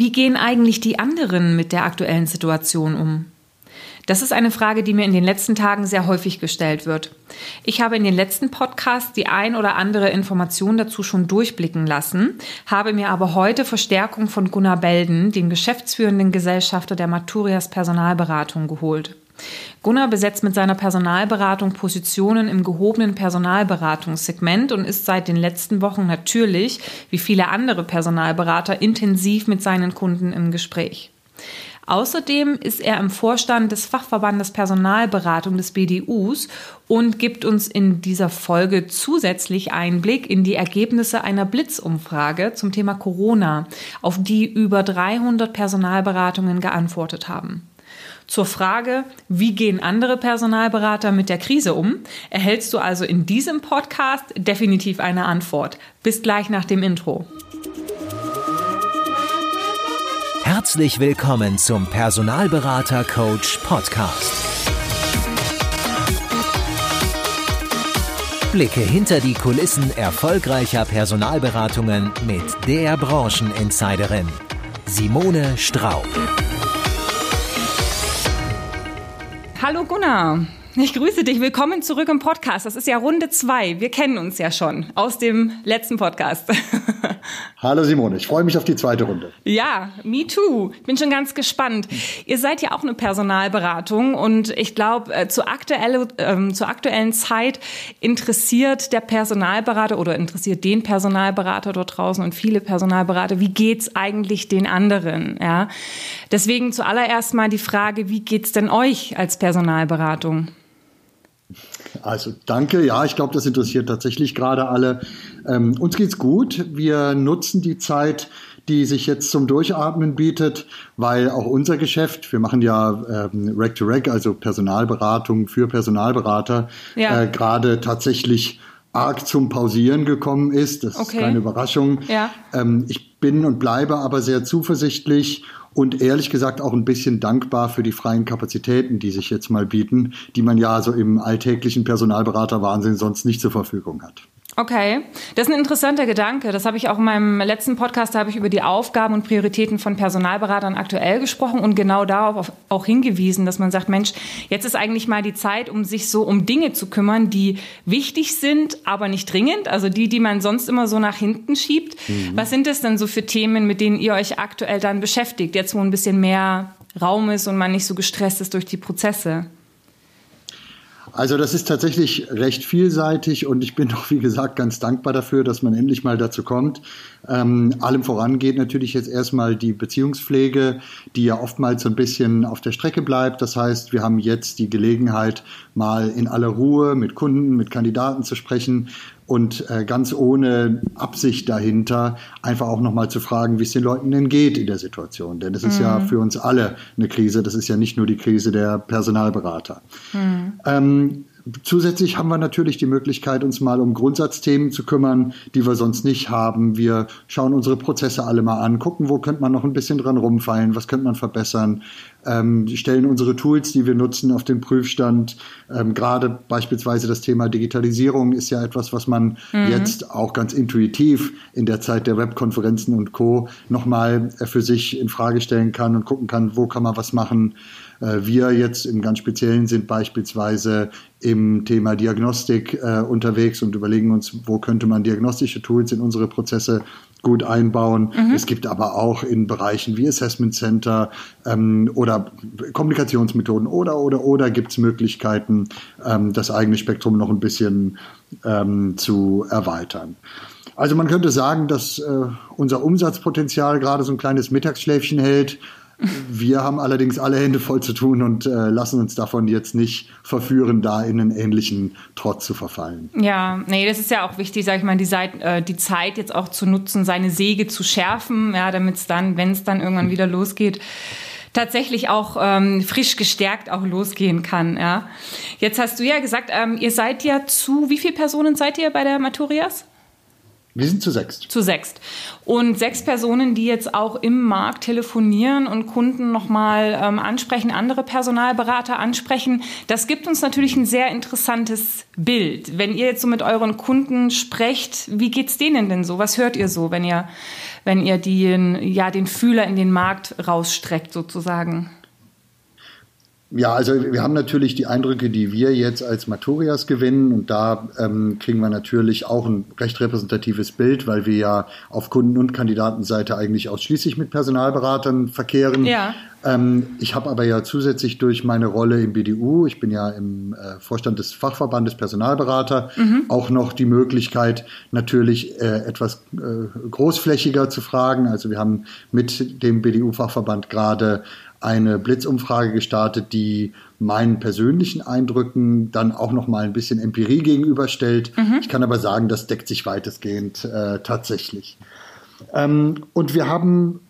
[0.00, 3.26] Wie gehen eigentlich die anderen mit der aktuellen Situation um?
[4.06, 7.14] Das ist eine Frage, die mir in den letzten Tagen sehr häufig gestellt wird.
[7.64, 12.38] Ich habe in den letzten Podcasts die ein oder andere Information dazu schon durchblicken lassen,
[12.64, 19.16] habe mir aber heute Verstärkung von Gunnar Belden, dem geschäftsführenden Gesellschafter der Maturias Personalberatung, geholt.
[19.82, 26.06] Gunnar besetzt mit seiner Personalberatung Positionen im gehobenen Personalberatungssegment und ist seit den letzten Wochen
[26.06, 26.80] natürlich,
[27.10, 31.10] wie viele andere Personalberater, intensiv mit seinen Kunden im Gespräch.
[31.90, 36.46] Außerdem ist er im Vorstand des Fachverbandes Personalberatung des BDUs
[36.86, 42.94] und gibt uns in dieser Folge zusätzlich Einblick in die Ergebnisse einer Blitzumfrage zum Thema
[42.94, 43.66] Corona,
[44.02, 47.66] auf die über 300 Personalberatungen geantwortet haben.
[48.30, 51.96] Zur Frage, wie gehen andere Personalberater mit der Krise um,
[52.30, 55.78] erhältst du also in diesem Podcast definitiv eine Antwort.
[56.04, 57.26] Bis gleich nach dem Intro.
[60.44, 64.32] Herzlich willkommen zum Personalberater Coach Podcast.
[68.52, 74.28] Blicke hinter die Kulissen erfolgreicher Personalberatungen mit der Brancheninsiderin
[74.86, 76.06] Simone Straub.
[79.62, 80.46] Hallo Gunnar.
[80.74, 81.38] Ich grüße dich.
[81.38, 82.64] Willkommen zurück im Podcast.
[82.64, 83.78] Das ist ja Runde zwei.
[83.78, 86.48] Wir kennen uns ja schon aus dem letzten Podcast.
[87.58, 89.32] Hallo Simone, ich freue mich auf die zweite Runde.
[89.44, 90.72] Ja, me too.
[90.86, 91.88] Bin schon ganz gespannt.
[92.24, 97.12] Ihr seid ja auch eine Personalberatung und ich glaube, äh, zur, aktuelle, ähm, zur aktuellen
[97.12, 97.60] Zeit
[98.00, 104.48] interessiert der Personalberater oder interessiert den Personalberater dort draußen und viele Personalberater, wie geht's eigentlich
[104.48, 105.38] den anderen?
[105.40, 105.68] Ja?
[106.32, 110.48] Deswegen zuallererst mal die Frage, wie geht's denn euch als Personalberatung?
[112.02, 115.00] Also danke, ja, ich glaube, das interessiert tatsächlich gerade alle.
[115.46, 116.66] Ähm, uns geht's gut.
[116.72, 118.28] Wir nutzen die Zeit,
[118.68, 123.74] die sich jetzt zum Durchatmen bietet, weil auch unser Geschäft, wir machen ja ähm, Rack
[123.74, 127.22] to Rack, also Personalberatung für Personalberater, ja.
[127.22, 128.60] äh, gerade tatsächlich
[128.92, 130.84] arg zum Pausieren gekommen ist.
[130.84, 131.16] Das okay.
[131.16, 132.00] ist keine Überraschung.
[132.08, 132.30] Ja.
[132.52, 135.44] Ähm, ich bin und bleibe aber sehr zuversichtlich
[135.74, 139.66] und ehrlich gesagt auch ein bisschen dankbar für die freien Kapazitäten, die sich jetzt mal
[139.66, 144.22] bieten, die man ja so im alltäglichen Personalberaterwahnsinn sonst nicht zur Verfügung hat.
[144.56, 145.00] Okay,
[145.36, 146.50] das ist ein interessanter Gedanke.
[146.50, 149.24] Das habe ich auch in meinem letzten Podcast, da habe ich über die Aufgaben und
[149.24, 154.12] Prioritäten von Personalberatern aktuell gesprochen und genau darauf auch hingewiesen, dass man sagt, Mensch,
[154.48, 158.36] jetzt ist eigentlich mal die Zeit, um sich so um Dinge zu kümmern, die wichtig
[158.36, 161.96] sind, aber nicht dringend, also die, die man sonst immer so nach hinten schiebt.
[162.08, 162.32] Mhm.
[162.34, 165.74] Was sind das denn so für Themen, mit denen ihr euch aktuell dann beschäftigt, jetzt
[165.74, 169.46] wo ein bisschen mehr Raum ist und man nicht so gestresst ist durch die Prozesse?
[171.12, 175.44] Also das ist tatsächlich recht vielseitig und ich bin doch, wie gesagt, ganz dankbar dafür,
[175.44, 176.82] dass man endlich mal dazu kommt.
[177.28, 180.80] Ähm, allem voran geht natürlich jetzt erstmal die Beziehungspflege,
[181.16, 183.42] die ja oftmals so ein bisschen auf der Strecke bleibt.
[183.42, 185.42] Das heißt, wir haben jetzt die Gelegenheit,
[185.74, 188.88] mal in aller Ruhe mit Kunden, mit Kandidaten zu sprechen
[189.30, 194.10] und äh, ganz ohne Absicht dahinter einfach auch nochmal zu fragen, wie es den Leuten
[194.10, 195.38] denn geht in der Situation.
[195.38, 195.84] Denn es ist mhm.
[195.84, 197.44] ja für uns alle eine Krise.
[197.44, 199.82] Das ist ja nicht nur die Krise der Personalberater.
[200.12, 200.54] Mhm.
[200.66, 201.24] Ähm,
[201.62, 206.04] Zusätzlich haben wir natürlich die Möglichkeit, uns mal um Grundsatzthemen zu kümmern, die wir sonst
[206.04, 206.76] nicht haben.
[206.76, 210.16] Wir schauen unsere Prozesse alle mal an, gucken, wo könnte man noch ein bisschen dran
[210.16, 211.82] rumfallen, was könnte man verbessern,
[212.26, 215.36] ähm, stellen unsere Tools, die wir nutzen, auf den Prüfstand.
[215.70, 219.68] Ähm, Gerade beispielsweise das Thema Digitalisierung ist ja etwas, was man mhm.
[219.70, 223.48] jetzt auch ganz intuitiv in der Zeit der Webkonferenzen und Co.
[223.68, 227.54] nochmal für sich in Frage stellen kann und gucken kann, wo kann man was machen.
[228.00, 230.90] Äh, wir jetzt im ganz Speziellen sind beispielsweise
[231.20, 236.26] im Thema Diagnostik äh, unterwegs und überlegen uns, wo könnte man diagnostische Tools in unsere
[236.26, 236.82] Prozesse
[237.22, 238.12] gut einbauen.
[238.16, 238.34] Mhm.
[238.34, 241.10] Es gibt aber auch in Bereichen wie Assessment Center
[241.44, 242.32] ähm, oder
[242.72, 245.68] Kommunikationsmethoden oder oder oder gibt es Möglichkeiten,
[246.04, 247.98] ähm, das eigene Spektrum noch ein bisschen
[248.44, 250.16] ähm, zu erweitern.
[250.76, 255.58] Also man könnte sagen, dass äh, unser Umsatzpotenzial gerade so ein kleines Mittagsschläfchen hält.
[256.28, 260.08] Wir haben allerdings alle Hände voll zu tun und äh, lassen uns davon jetzt nicht
[260.22, 263.10] verführen, da in einen ähnlichen Trotz zu verfallen.
[263.14, 266.16] Ja, nee, das ist ja auch wichtig, sag ich mal, die, Zeit, äh, die Zeit
[266.16, 269.80] jetzt auch zu nutzen, seine Säge zu schärfen, ja, damit es dann, wenn es dann
[269.80, 270.80] irgendwann wieder losgeht,
[271.52, 274.76] tatsächlich auch ähm, frisch gestärkt auch losgehen kann.
[274.76, 275.08] Ja.
[275.58, 278.90] Jetzt hast du ja gesagt, ähm, ihr seid ja zu, wie viele Personen seid ihr
[278.90, 279.84] bei der Maturias?
[280.74, 281.50] Wir sind zu sechst.
[281.50, 282.00] Zu sechst.
[282.44, 288.04] Und sechs Personen, die jetzt auch im Markt telefonieren und Kunden nochmal ähm, ansprechen, andere
[288.04, 289.64] Personalberater ansprechen.
[289.88, 292.78] Das gibt uns natürlich ein sehr interessantes Bild.
[292.78, 296.18] Wenn ihr jetzt so mit euren Kunden sprecht, wie geht's denen denn so?
[296.18, 297.28] Was hört ihr so, wenn ihr,
[297.84, 301.90] wenn ihr den, ja, den Fühler in den Markt rausstreckt sozusagen?
[303.52, 307.88] Ja, also wir haben natürlich die Eindrücke, die wir jetzt als Maturias gewinnen und da
[307.98, 312.52] ähm, kriegen wir natürlich auch ein recht repräsentatives Bild, weil wir ja auf Kunden- und
[312.52, 315.84] Kandidatenseite eigentlich ausschließlich mit Personalberatern verkehren.
[315.84, 316.14] Ja.
[316.44, 320.54] Ähm, ich habe aber ja zusätzlich durch meine Rolle im BDU, ich bin ja im
[320.54, 323.24] äh, Vorstand des Fachverbandes Personalberater, mhm.
[323.28, 328.26] auch noch die Möglichkeit, natürlich äh, etwas äh, großflächiger zu fragen.
[328.26, 331.24] Also wir haben mit dem BDU-Fachverband gerade
[331.60, 338.32] eine Blitzumfrage gestartet, die meinen persönlichen Eindrücken dann auch noch mal ein bisschen Empirie gegenüberstellt.
[338.36, 338.58] Mhm.
[338.60, 341.76] Ich kann aber sagen, das deckt sich weitestgehend äh, tatsächlich.
[342.54, 344.00] Ähm, und wir haben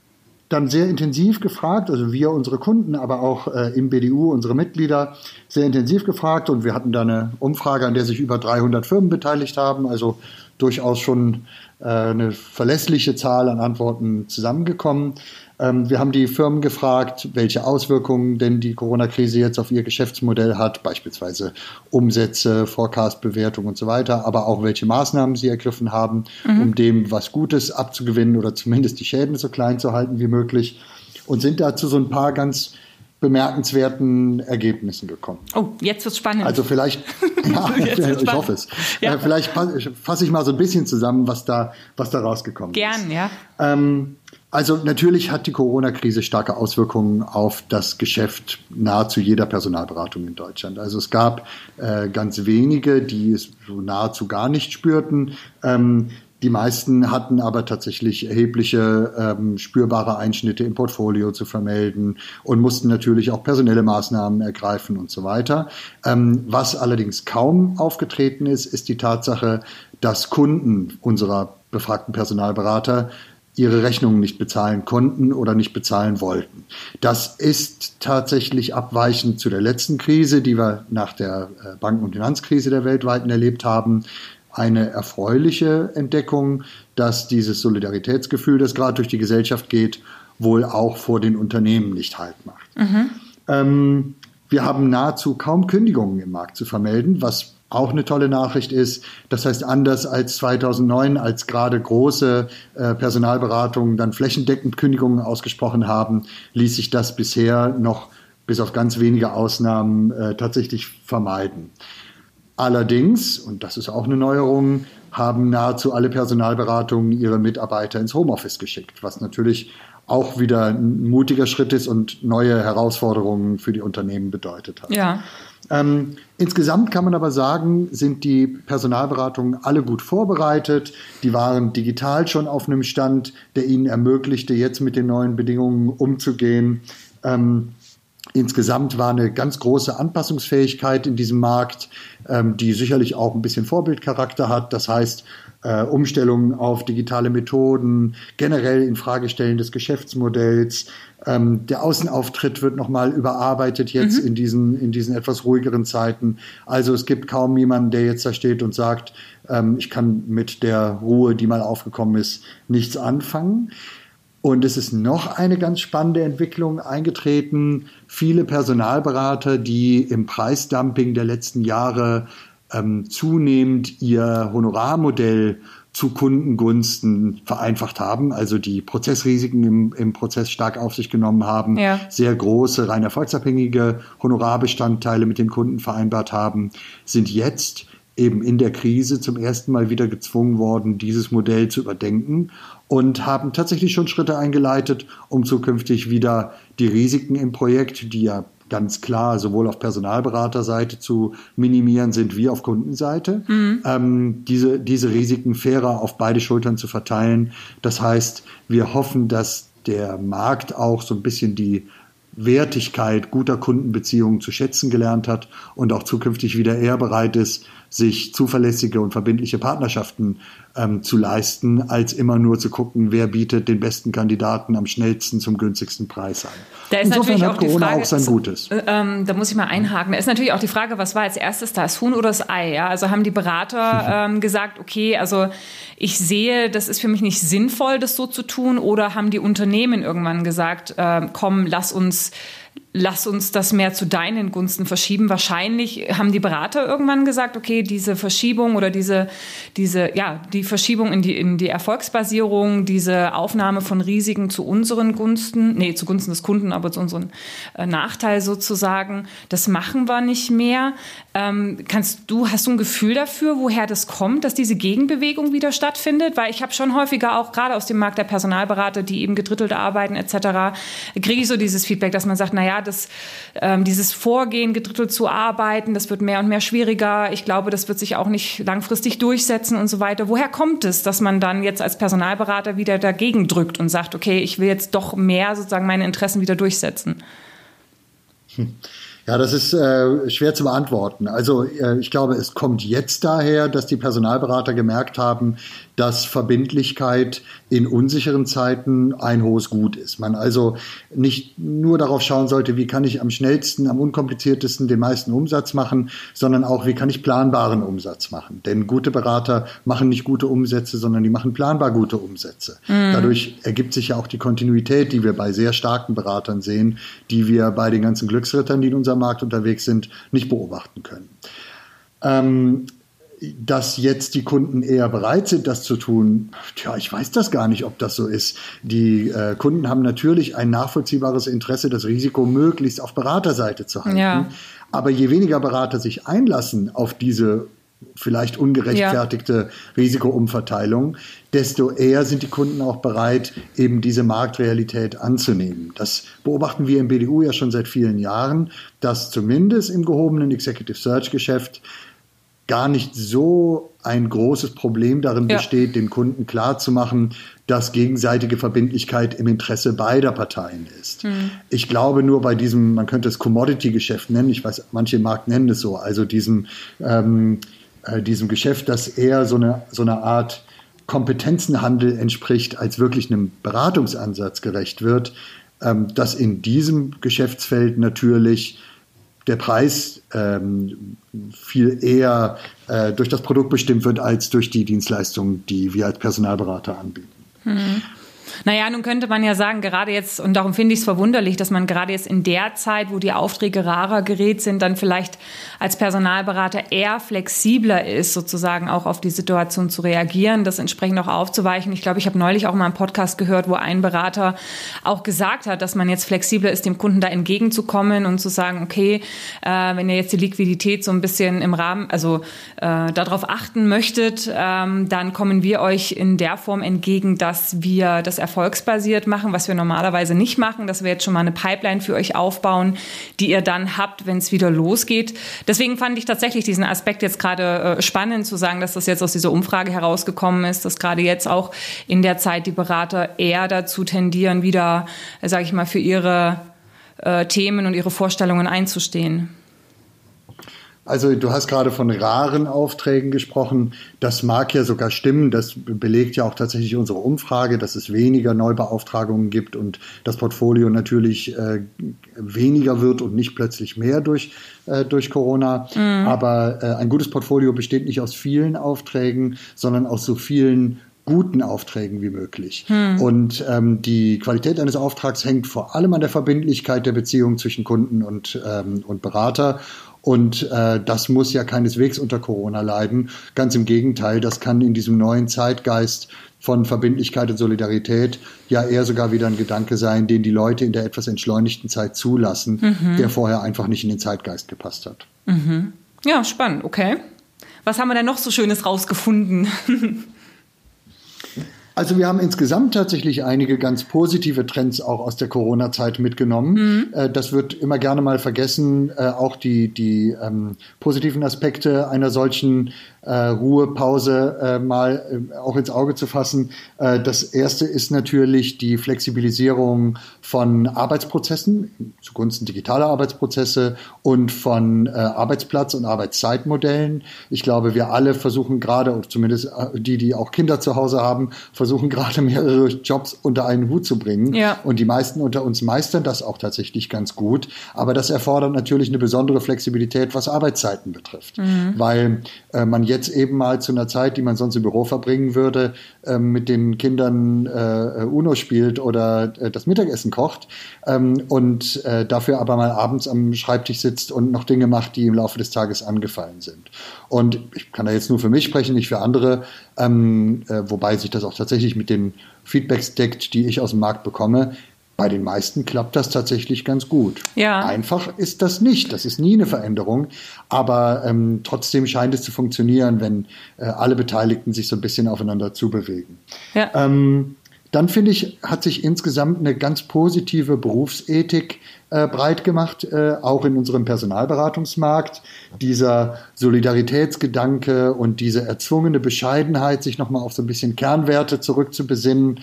[0.49, 5.15] dann sehr intensiv gefragt, also wir, unsere Kunden, aber auch äh, im BDU, unsere Mitglieder,
[5.49, 9.11] sehr intensiv gefragt und wir hatten da eine Umfrage, an der sich über 300 Firmen
[9.11, 10.19] beteiligt haben, also
[10.59, 11.47] durchaus schon
[11.79, 15.15] äh, eine verlässliche Zahl an Antworten zusammengekommen.
[15.61, 20.57] Ähm, wir haben die Firmen gefragt, welche Auswirkungen denn die Corona-Krise jetzt auf ihr Geschäftsmodell
[20.57, 21.53] hat, beispielsweise
[21.91, 26.63] Umsätze, Forecast-Bewertung und so weiter, aber auch welche Maßnahmen sie ergriffen haben, mhm.
[26.63, 30.81] um dem was Gutes abzugewinnen oder zumindest die Schäden so klein zu halten wie möglich
[31.27, 32.73] und sind dazu so ein paar ganz
[33.21, 35.41] bemerkenswerten Ergebnissen gekommen.
[35.55, 36.47] Oh, jetzt wird's spannend.
[36.47, 37.05] Also vielleicht,
[37.45, 38.67] ja, ich hoffe es.
[39.01, 39.15] Ja.
[39.15, 39.51] Äh, vielleicht
[40.03, 43.09] fasse ich mal so ein bisschen zusammen, was da, was da rausgekommen Gern, ist.
[43.09, 43.31] Gern, ja.
[43.59, 44.17] Ähm,
[44.51, 50.79] also natürlich hat die Corona-Krise starke Auswirkungen auf das Geschäft nahezu jeder Personalberatung in Deutschland.
[50.79, 55.33] Also es gab äh, ganz wenige, die es so nahezu gar nicht spürten.
[55.63, 56.11] Ähm,
[56.43, 62.89] die meisten hatten aber tatsächlich erhebliche ähm, spürbare Einschnitte im Portfolio zu vermelden und mussten
[62.89, 65.69] natürlich auch personelle Maßnahmen ergreifen und so weiter.
[66.05, 69.61] Ähm, was allerdings kaum aufgetreten ist, ist die Tatsache,
[70.01, 73.11] dass Kunden unserer befragten Personalberater
[73.61, 76.65] ihre Rechnungen nicht bezahlen konnten oder nicht bezahlen wollten.
[77.03, 82.13] Das ist tatsächlich abweichend zu der letzten Krise, die wir nach der äh, Banken- und
[82.13, 84.05] Finanzkrise der weltweiten erlebt haben.
[84.51, 86.65] Eine erfreuliche Entdeckung,
[86.97, 90.01] dass dieses Solidaritätsgefühl, das gerade durch die Gesellschaft geht,
[90.39, 92.67] wohl auch vor den Unternehmen nicht halt macht.
[92.77, 93.11] Mhm.
[93.47, 94.15] Ähm,
[94.49, 99.05] wir haben nahezu kaum Kündigungen im Markt zu vermelden, was auch eine tolle Nachricht ist.
[99.29, 106.25] Das heißt, anders als 2009, als gerade große äh, Personalberatungen dann flächendeckend Kündigungen ausgesprochen haben,
[106.53, 108.09] ließ sich das bisher noch
[108.47, 111.71] bis auf ganz wenige Ausnahmen äh, tatsächlich vermeiden.
[112.57, 118.59] Allerdings, und das ist auch eine Neuerung, haben nahezu alle Personalberatungen ihre Mitarbeiter ins Homeoffice
[118.59, 119.73] geschickt, was natürlich
[120.07, 124.91] auch wieder ein mutiger Schritt ist und neue Herausforderungen für die Unternehmen bedeutet hat.
[124.91, 125.23] Ja.
[125.69, 130.93] Ähm, insgesamt kann man aber sagen, sind die Personalberatungen alle gut vorbereitet.
[131.23, 135.89] Die waren digital schon auf einem Stand, der ihnen ermöglichte, jetzt mit den neuen Bedingungen
[135.89, 136.81] umzugehen.
[137.23, 137.71] Ähm,
[138.33, 141.89] Insgesamt war eine ganz große Anpassungsfähigkeit in diesem Markt,
[142.29, 144.73] ähm, die sicherlich auch ein bisschen Vorbildcharakter hat.
[144.73, 145.25] Das heißt,
[145.63, 150.87] äh, Umstellungen auf digitale Methoden, generell in Fragestellen des Geschäftsmodells.
[151.27, 154.29] Ähm, der Außenauftritt wird nochmal überarbeitet jetzt mhm.
[154.29, 156.39] in, diesen, in diesen etwas ruhigeren Zeiten.
[156.65, 159.13] Also es gibt kaum jemanden, der jetzt da steht und sagt,
[159.49, 163.71] ähm, ich kann mit der Ruhe, die mal aufgekommen ist, nichts anfangen.
[164.43, 167.87] Und es ist noch eine ganz spannende Entwicklung eingetreten.
[168.07, 172.27] Viele Personalberater, die im Preisdumping der letzten Jahre
[172.73, 175.61] ähm, zunehmend ihr Honorarmodell
[175.93, 181.77] zu Kundengunsten vereinfacht haben, also die Prozessrisiken im, im Prozess stark auf sich genommen haben,
[181.79, 182.01] ja.
[182.09, 186.71] sehr große, rein erfolgsabhängige Honorarbestandteile mit den Kunden vereinbart haben,
[187.05, 187.87] sind jetzt
[188.17, 192.51] eben in der Krise zum ersten Mal wieder gezwungen worden, dieses Modell zu überdenken
[192.87, 198.45] und haben tatsächlich schon Schritte eingeleitet, um zukünftig wieder die Risiken im Projekt, die ja
[198.71, 203.83] ganz klar sowohl auf Personalberaterseite zu minimieren sind wie auf Kundenseite, mhm.
[203.85, 207.53] ähm, diese, diese Risiken fairer auf beide Schultern zu verteilen.
[207.83, 211.87] Das heißt, wir hoffen, dass der Markt auch so ein bisschen die
[212.33, 218.33] Wertigkeit guter Kundenbeziehungen zu schätzen gelernt hat und auch zukünftig wieder eher bereit ist, sich
[218.35, 220.39] zuverlässige und verbindliche Partnerschaften
[220.81, 225.41] ähm, zu leisten, als immer nur zu gucken, wer bietet den besten Kandidaten am schnellsten
[225.41, 226.53] zum günstigsten Preis an.
[226.91, 228.69] Da ist Insofern natürlich auch Corona die Frage, auch sein Gutes.
[228.71, 230.13] Äh, ähm, da muss ich mal einhaken.
[230.13, 232.49] Da ist natürlich auch die Frage, was war als erstes da, das Huhn oder das
[232.49, 232.73] Ei?
[232.73, 232.89] Ja?
[232.89, 235.49] Also haben die Berater ähm, gesagt, okay, also
[235.97, 239.39] ich sehe, das ist für mich nicht sinnvoll, das so zu tun, oder haben die
[239.39, 242.31] Unternehmen irgendwann gesagt, äh, komm, lass uns
[242.93, 245.29] lass uns das mehr zu deinen Gunsten verschieben.
[245.29, 249.29] Wahrscheinlich haben die Berater irgendwann gesagt, okay, diese Verschiebung oder diese,
[249.77, 255.15] diese, ja, die Verschiebung in die, in die Erfolgsbasierung, diese Aufnahme von Risiken zu unseren
[255.15, 257.29] Gunsten, nee, zugunsten des Kunden, aber zu unserem
[257.75, 260.95] äh, Nachteil sozusagen, das machen wir nicht mehr.
[261.33, 265.71] Ähm, kannst du, hast du ein Gefühl dafür, woher das kommt, dass diese Gegenbewegung wieder
[265.71, 266.37] stattfindet?
[266.37, 269.73] Weil ich habe schon häufiger auch gerade aus dem Markt der Personalberater, die eben gedrittelt
[269.73, 270.77] arbeiten etc.,
[271.23, 273.09] kriege ich so dieses Feedback, dass man sagt, naja, das,
[273.55, 277.33] ähm, dieses Vorgehen, gedrittelt zu arbeiten, das wird mehr und mehr schwieriger.
[277.33, 280.29] Ich glaube, das wird sich auch nicht langfristig durchsetzen und so weiter.
[280.29, 284.41] Woher kommt es, dass man dann jetzt als Personalberater wieder dagegen drückt und sagt, okay,
[284.41, 287.23] ich will jetzt doch mehr sozusagen meine Interessen wieder durchsetzen?
[288.57, 288.75] Hm.
[289.27, 291.29] Ja, das ist äh, schwer zu beantworten.
[291.29, 295.57] Also äh, ich glaube, es kommt jetzt daher, dass die Personalberater gemerkt haben,
[296.01, 300.19] dass Verbindlichkeit in unsicheren Zeiten ein hohes Gut ist.
[300.19, 300.79] Man also
[301.15, 305.75] nicht nur darauf schauen sollte, wie kann ich am schnellsten, am unkompliziertesten den meisten Umsatz
[305.75, 308.63] machen, sondern auch, wie kann ich planbaren Umsatz machen.
[308.65, 312.79] Denn gute Berater machen nicht gute Umsätze, sondern die machen planbar gute Umsätze.
[312.89, 313.13] Mhm.
[313.13, 316.97] Dadurch ergibt sich ja auch die Kontinuität, die wir bei sehr starken Beratern sehen,
[317.29, 321.29] die wir bei den ganzen Glücksrittern, die in unserem Markt unterwegs sind, nicht beobachten können.
[322.23, 322.87] Ähm,
[323.59, 327.69] dass jetzt die Kunden eher bereit sind, das zu tun, tja, ich weiß das gar
[327.69, 328.59] nicht, ob das so ist.
[328.83, 334.19] Die äh, Kunden haben natürlich ein nachvollziehbares Interesse, das Risiko möglichst auf Beraterseite zu halten.
[334.19, 334.49] Ja.
[334.93, 337.67] Aber je weniger Berater sich einlassen auf diese
[338.17, 339.69] vielleicht ungerechtfertigte ja.
[339.97, 341.17] Risikoumverteilung,
[341.53, 345.93] desto eher sind die Kunden auch bereit, eben diese Marktrealität anzunehmen.
[345.97, 348.71] Das beobachten wir im BDU ja schon seit vielen Jahren,
[349.01, 351.83] dass zumindest im gehobenen Executive Search Geschäft
[352.71, 355.57] gar nicht so ein großes Problem darin ja.
[355.57, 357.31] besteht, den Kunden klarzumachen,
[357.67, 361.25] dass gegenseitige Verbindlichkeit im Interesse beider Parteien ist.
[361.25, 361.51] Mhm.
[361.69, 365.49] Ich glaube nur bei diesem, man könnte es Commodity-Geschäft nennen, ich weiß, manche im Markt
[365.49, 366.67] nennen es so, also diesem,
[367.01, 367.59] ähm,
[368.05, 370.63] äh, diesem Geschäft, das eher so eine, so eine Art
[371.09, 375.33] Kompetenzenhandel entspricht, als wirklich einem Beratungsansatz gerecht wird,
[375.83, 378.79] ähm, dass in diesem Geschäftsfeld natürlich
[379.47, 381.17] der Preis ähm,
[381.53, 386.19] viel eher äh, durch das Produkt bestimmt wird als durch die Dienstleistungen, die wir als
[386.19, 387.29] Personalberater anbieten.
[387.65, 388.03] Mhm.
[388.65, 391.71] Naja, nun könnte man ja sagen, gerade jetzt, und darum finde ich es verwunderlich, dass
[391.71, 395.39] man gerade jetzt in der Zeit, wo die Aufträge rarer gerät sind, dann vielleicht
[395.79, 401.29] als Personalberater eher flexibler ist, sozusagen auch auf die Situation zu reagieren, das entsprechend auch
[401.29, 401.93] aufzuweichen.
[401.93, 404.55] Ich glaube, ich habe neulich auch mal einen Podcast gehört, wo ein Berater
[405.05, 408.83] auch gesagt hat, dass man jetzt flexibler ist, dem Kunden da entgegenzukommen und zu sagen,
[408.83, 409.23] okay,
[409.63, 412.43] äh, wenn ihr jetzt die Liquidität so ein bisschen im Rahmen, also
[412.77, 418.23] äh, darauf achten möchtet, ähm, dann kommen wir euch in der Form entgegen, dass wir
[418.23, 422.01] das erfolgsbasiert machen, was wir normalerweise nicht machen, dass wir jetzt schon mal eine Pipeline
[422.01, 422.97] für euch aufbauen,
[423.39, 425.39] die ihr dann habt, wenn es wieder losgeht.
[425.69, 429.23] Deswegen fand ich tatsächlich diesen Aspekt jetzt gerade äh, spannend zu sagen, dass das jetzt
[429.23, 431.71] aus dieser Umfrage herausgekommen ist, dass gerade jetzt auch
[432.09, 435.07] in der Zeit die Berater eher dazu tendieren, wieder,
[435.41, 436.61] äh, sage ich mal, für ihre
[437.19, 439.55] äh, Themen und ihre Vorstellungen einzustehen.
[441.07, 443.95] Also du hast gerade von raren Aufträgen gesprochen.
[444.21, 445.51] Das mag ja sogar stimmen.
[445.51, 450.91] Das belegt ja auch tatsächlich unsere Umfrage, dass es weniger Neubeauftragungen gibt und das Portfolio
[450.91, 451.81] natürlich äh,
[452.37, 454.53] weniger wird und nicht plötzlich mehr durch,
[454.87, 455.89] äh, durch Corona.
[455.95, 456.29] Mhm.
[456.29, 461.63] Aber äh, ein gutes Portfolio besteht nicht aus vielen Aufträgen, sondern aus so vielen guten
[461.63, 462.87] Aufträgen wie möglich.
[462.89, 463.21] Hm.
[463.21, 467.85] Und ähm, die Qualität eines Auftrags hängt vor allem an der Verbindlichkeit der Beziehung zwischen
[467.85, 469.81] Kunden und, ähm, und Berater.
[470.23, 473.31] Und äh, das muss ja keineswegs unter Corona leiden.
[473.55, 476.29] Ganz im Gegenteil, das kann in diesem neuen Zeitgeist
[476.61, 480.93] von Verbindlichkeit und Solidarität ja eher sogar wieder ein Gedanke sein, den die Leute in
[480.93, 483.17] der etwas entschleunigten Zeit zulassen, mhm.
[483.17, 485.27] der vorher einfach nicht in den Zeitgeist gepasst hat.
[485.47, 485.95] Mhm.
[486.27, 487.17] Ja, spannend, okay.
[487.85, 489.69] Was haben wir denn noch so Schönes rausgefunden?
[492.01, 496.73] Also wir haben insgesamt tatsächlich einige ganz positive Trends auch aus der Corona-Zeit mitgenommen.
[496.73, 497.09] Mhm.
[497.13, 502.31] Äh, das wird immer gerne mal vergessen, äh, auch die, die ähm, positiven Aspekte einer
[502.31, 502.95] solchen
[503.29, 506.71] Ruhepause äh, mal äh, auch ins Auge zu fassen.
[506.99, 515.11] Äh, das erste ist natürlich die Flexibilisierung von Arbeitsprozessen zugunsten digitaler Arbeitsprozesse und von äh,
[515.11, 517.23] Arbeitsplatz- und Arbeitszeitmodellen.
[517.51, 521.21] Ich glaube, wir alle versuchen gerade, oder zumindest äh, die, die auch Kinder zu Hause
[521.21, 524.55] haben, versuchen gerade mehrere Jobs unter einen Hut zu bringen.
[524.55, 524.79] Ja.
[524.83, 527.69] Und die meisten unter uns meistern das auch tatsächlich ganz gut.
[527.93, 531.59] Aber das erfordert natürlich eine besondere Flexibilität, was Arbeitszeiten betrifft.
[531.59, 531.95] Mhm.
[531.97, 535.55] Weil äh, man jetzt eben mal zu einer Zeit, die man sonst im Büro verbringen
[535.55, 535.93] würde,
[536.25, 540.69] äh, mit den Kindern äh, Uno spielt oder äh, das Mittagessen kocht
[541.07, 545.27] ähm, und äh, dafür aber mal abends am Schreibtisch sitzt und noch Dinge macht, die
[545.27, 546.91] im Laufe des Tages angefallen sind.
[547.29, 549.65] Und ich kann da jetzt nur für mich sprechen, nicht für andere,
[549.99, 552.33] ähm, äh, wobei sich das auch tatsächlich mit den
[552.65, 554.77] Feedbacks deckt, die ich aus dem Markt bekomme.
[555.21, 557.43] Bei den meisten klappt das tatsächlich ganz gut.
[557.55, 557.85] Ja.
[557.85, 559.13] Einfach ist das nicht.
[559.13, 560.29] Das ist nie eine Veränderung.
[560.69, 565.29] Aber ähm, trotzdem scheint es zu funktionieren, wenn äh, alle Beteiligten sich so ein bisschen
[565.29, 566.39] aufeinander zubewegen.
[566.75, 566.91] Ja.
[566.95, 567.57] Ähm,
[567.93, 573.65] dann finde ich, hat sich insgesamt eine ganz positive Berufsethik äh, breit gemacht, äh, auch
[573.65, 575.43] in unserem Personalberatungsmarkt.
[575.81, 582.61] Dieser Solidaritätsgedanke und diese erzwungene Bescheidenheit, sich nochmal auf so ein bisschen Kernwerte zurückzubesinnen,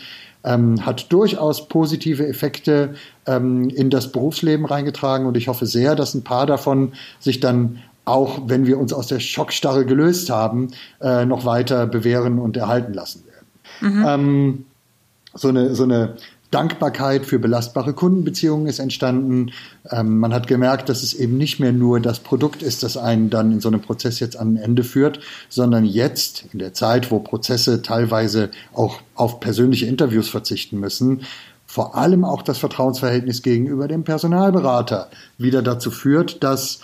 [0.48, 6.14] ähm, hat durchaus positive Effekte ähm, in das Berufsleben reingetragen und ich hoffe sehr, dass
[6.14, 10.70] ein paar davon sich dann auch, wenn wir uns aus der Schockstarre gelöst haben,
[11.02, 13.96] äh, noch weiter bewähren und erhalten lassen werden.
[13.96, 14.06] Mhm.
[14.08, 14.66] Ähm,
[15.34, 16.16] so eine, so eine
[16.52, 19.52] Dankbarkeit für belastbare Kundenbeziehungen ist entstanden.
[19.90, 23.30] Ähm, man hat gemerkt, dass es eben nicht mehr nur das Produkt ist, das einen
[23.30, 27.12] dann in so einem Prozess jetzt an ein Ende führt, sondern jetzt in der Zeit,
[27.12, 31.22] wo Prozesse teilweise auch auf persönliche Interviews verzichten müssen,
[31.66, 36.80] vor allem auch das Vertrauensverhältnis gegenüber dem Personalberater wieder dazu führt, dass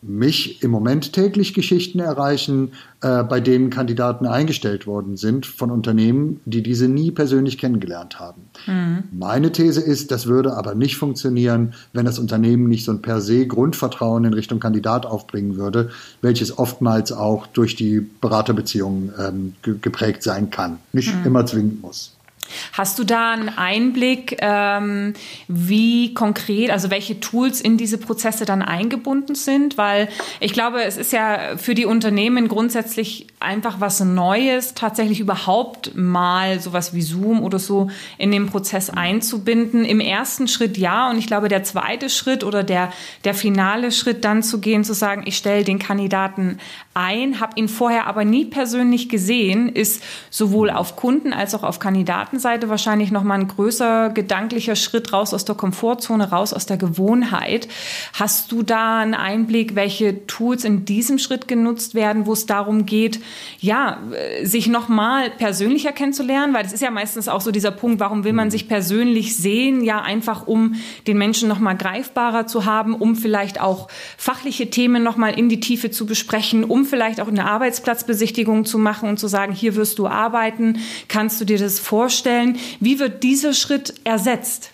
[0.00, 6.40] mich im Moment täglich Geschichten erreichen, äh, bei denen Kandidaten eingestellt worden sind von Unternehmen,
[6.44, 8.42] die diese nie persönlich kennengelernt haben.
[8.66, 9.04] Mhm.
[9.12, 13.20] Meine These ist, das würde aber nicht funktionieren, wenn das Unternehmen nicht so ein per
[13.20, 15.90] se Grundvertrauen in Richtung Kandidat aufbringen würde,
[16.22, 21.26] welches oftmals auch durch die Beraterbeziehungen ähm, geprägt sein kann, nicht mhm.
[21.26, 22.17] immer zwingend muss.
[22.72, 25.14] Hast du da einen Einblick, ähm,
[25.48, 29.78] wie konkret, also welche Tools in diese Prozesse dann eingebunden sind?
[29.78, 30.08] Weil
[30.40, 36.60] ich glaube, es ist ja für die Unternehmen grundsätzlich einfach was Neues, tatsächlich überhaupt mal
[36.60, 39.84] sowas wie Zoom oder so in den Prozess einzubinden.
[39.84, 42.92] Im ersten Schritt ja, und ich glaube, der zweite Schritt oder der,
[43.24, 46.58] der finale Schritt dann zu gehen, zu sagen, ich stelle den Kandidaten
[46.98, 51.78] ein, habe ihn vorher aber nie persönlich gesehen, ist sowohl auf Kunden als auch auf
[51.78, 57.68] Kandidatenseite wahrscheinlich nochmal ein größer gedanklicher Schritt raus aus der Komfortzone, raus aus der Gewohnheit.
[58.14, 62.84] Hast du da einen Einblick, welche Tools in diesem Schritt genutzt werden, wo es darum
[62.84, 63.20] geht,
[63.60, 63.98] ja,
[64.42, 66.52] sich nochmal persönlicher kennenzulernen?
[66.52, 69.84] Weil das ist ja meistens auch so dieser Punkt, warum will man sich persönlich sehen?
[69.84, 70.74] Ja, einfach um
[71.06, 75.92] den Menschen nochmal greifbarer zu haben, um vielleicht auch fachliche Themen nochmal in die Tiefe
[75.92, 80.06] zu besprechen, um vielleicht auch eine Arbeitsplatzbesichtigung zu machen und zu sagen, hier wirst du
[80.06, 82.56] arbeiten, kannst du dir das vorstellen?
[82.80, 84.72] Wie wird dieser Schritt ersetzt?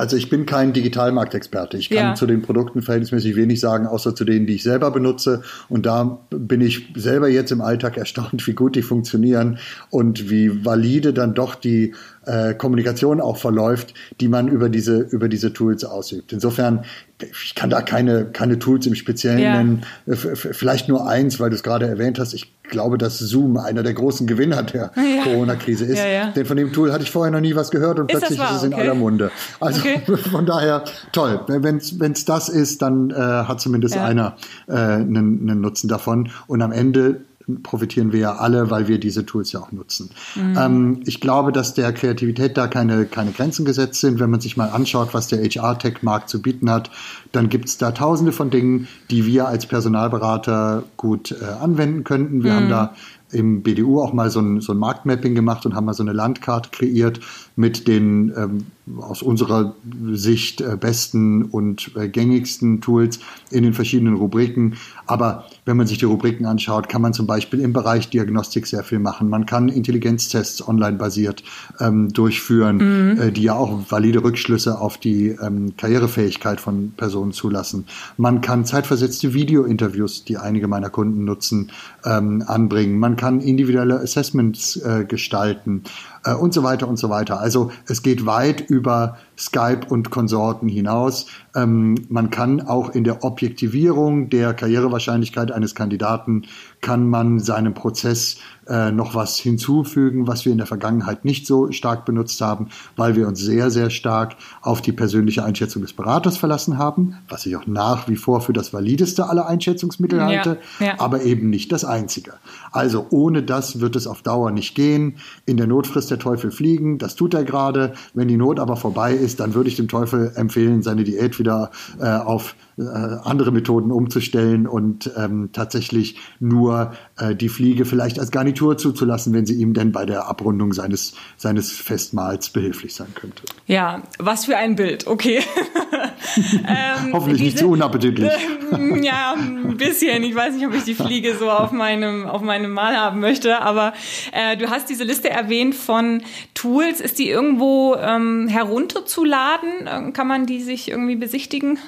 [0.00, 1.76] Also ich bin kein Digitalmarktexperte.
[1.76, 2.14] Ich kann ja.
[2.14, 5.42] zu den Produkten verhältnismäßig wenig sagen, außer zu denen, die ich selber benutze.
[5.68, 9.58] Und da bin ich selber jetzt im Alltag erstaunt, wie gut die funktionieren
[9.90, 11.94] und wie valide dann doch die
[12.26, 16.32] äh, Kommunikation auch verläuft, die man über diese, über diese Tools ausübt.
[16.32, 16.84] Insofern,
[17.20, 19.56] ich kann da keine, keine Tools im Speziellen ja.
[19.56, 19.82] nennen.
[20.06, 22.34] Vielleicht nur eins, weil du es gerade erwähnt hast.
[22.34, 25.22] Ich glaube, dass Zoom einer der großen Gewinner der ja.
[25.24, 25.98] Corona-Krise ist.
[25.98, 28.40] Ja, Denn von dem Tool hatte ich vorher noch nie was gehört und ist plötzlich
[28.40, 29.30] ist es in aller Munde.
[29.58, 30.02] Also okay.
[30.30, 31.40] von daher toll.
[31.48, 34.36] Wenn es das ist, dann äh, hat zumindest einer
[34.68, 36.30] äh, einen, einen Nutzen davon.
[36.46, 37.22] Und am Ende
[37.62, 40.10] profitieren wir ja alle, weil wir diese Tools ja auch nutzen.
[40.34, 40.56] Mhm.
[40.58, 44.20] Ähm, ich glaube, dass der Kreativität da keine, keine Grenzen gesetzt sind.
[44.20, 46.90] Wenn man sich mal anschaut, was der HR-Tech-Markt zu bieten hat,
[47.32, 52.42] dann gibt es da tausende von Dingen, die wir als Personalberater gut äh, anwenden könnten.
[52.44, 52.56] Wir mhm.
[52.56, 52.94] haben da
[53.32, 56.12] im BDU auch mal so ein, so ein Marktmapping gemacht und haben mal so eine
[56.12, 57.20] Landkarte kreiert
[57.60, 58.66] mit den ähm,
[58.98, 59.74] aus unserer
[60.12, 63.20] Sicht äh, besten und äh, gängigsten Tools
[63.50, 64.76] in den verschiedenen Rubriken.
[65.06, 68.82] Aber wenn man sich die Rubriken anschaut, kann man zum Beispiel im Bereich Diagnostik sehr
[68.82, 69.28] viel machen.
[69.28, 71.44] Man kann Intelligenztests online basiert
[71.78, 72.76] ähm, durchführen,
[73.12, 73.20] mhm.
[73.20, 77.84] äh, die ja auch valide Rückschlüsse auf die ähm, Karrierefähigkeit von Personen zulassen.
[78.16, 81.70] Man kann zeitversetzte Videointerviews, die einige meiner Kunden nutzen,
[82.04, 82.98] ähm, anbringen.
[82.98, 85.84] Man kann individuelle Assessments äh, gestalten
[86.24, 87.40] äh, und so weiter und so weiter.
[87.40, 91.26] Also es geht weit über Skype und Konsorten hinaus.
[91.54, 96.42] Ähm, man kann auch in der Objektivierung der Karrierewahrscheinlichkeit eines Kandidaten
[96.80, 98.38] kann man seinem Prozess
[98.70, 103.16] äh, noch was hinzufügen, was wir in der Vergangenheit nicht so stark benutzt haben, weil
[103.16, 107.56] wir uns sehr, sehr stark auf die persönliche Einschätzung des Beraters verlassen haben, was ich
[107.56, 110.94] auch nach wie vor für das valideste aller Einschätzungsmittel ja, halte, ja.
[110.98, 112.34] aber eben nicht das einzige.
[112.70, 115.16] Also ohne das wird es auf Dauer nicht gehen.
[115.46, 117.94] In der Notfrist der Teufel fliegen, das tut er gerade.
[118.14, 121.70] Wenn die Not aber vorbei ist, dann würde ich dem Teufel empfehlen, seine Diät wieder
[121.98, 128.30] äh, auf äh, andere Methoden umzustellen und ähm, tatsächlich nur äh, die Fliege vielleicht als
[128.30, 133.42] Garnitur zuzulassen, wenn sie ihm denn bei der Abrundung seines, seines Festmahls behilflich sein könnte.
[133.66, 135.40] Ja, was für ein Bild, okay.
[136.66, 138.30] ähm, Hoffentlich nicht zu unappetitlich.
[138.72, 140.22] Äh, ja, ein bisschen.
[140.22, 143.60] Ich weiß nicht, ob ich die Fliege so auf meinem, auf meinem Mal haben möchte,
[143.60, 143.92] aber
[144.32, 146.22] äh, du hast diese Liste erwähnt von
[146.54, 147.00] Tools.
[147.00, 149.86] Ist die irgendwo ähm, herunterzuladen?
[149.86, 151.78] Äh, kann man die sich irgendwie besichtigen?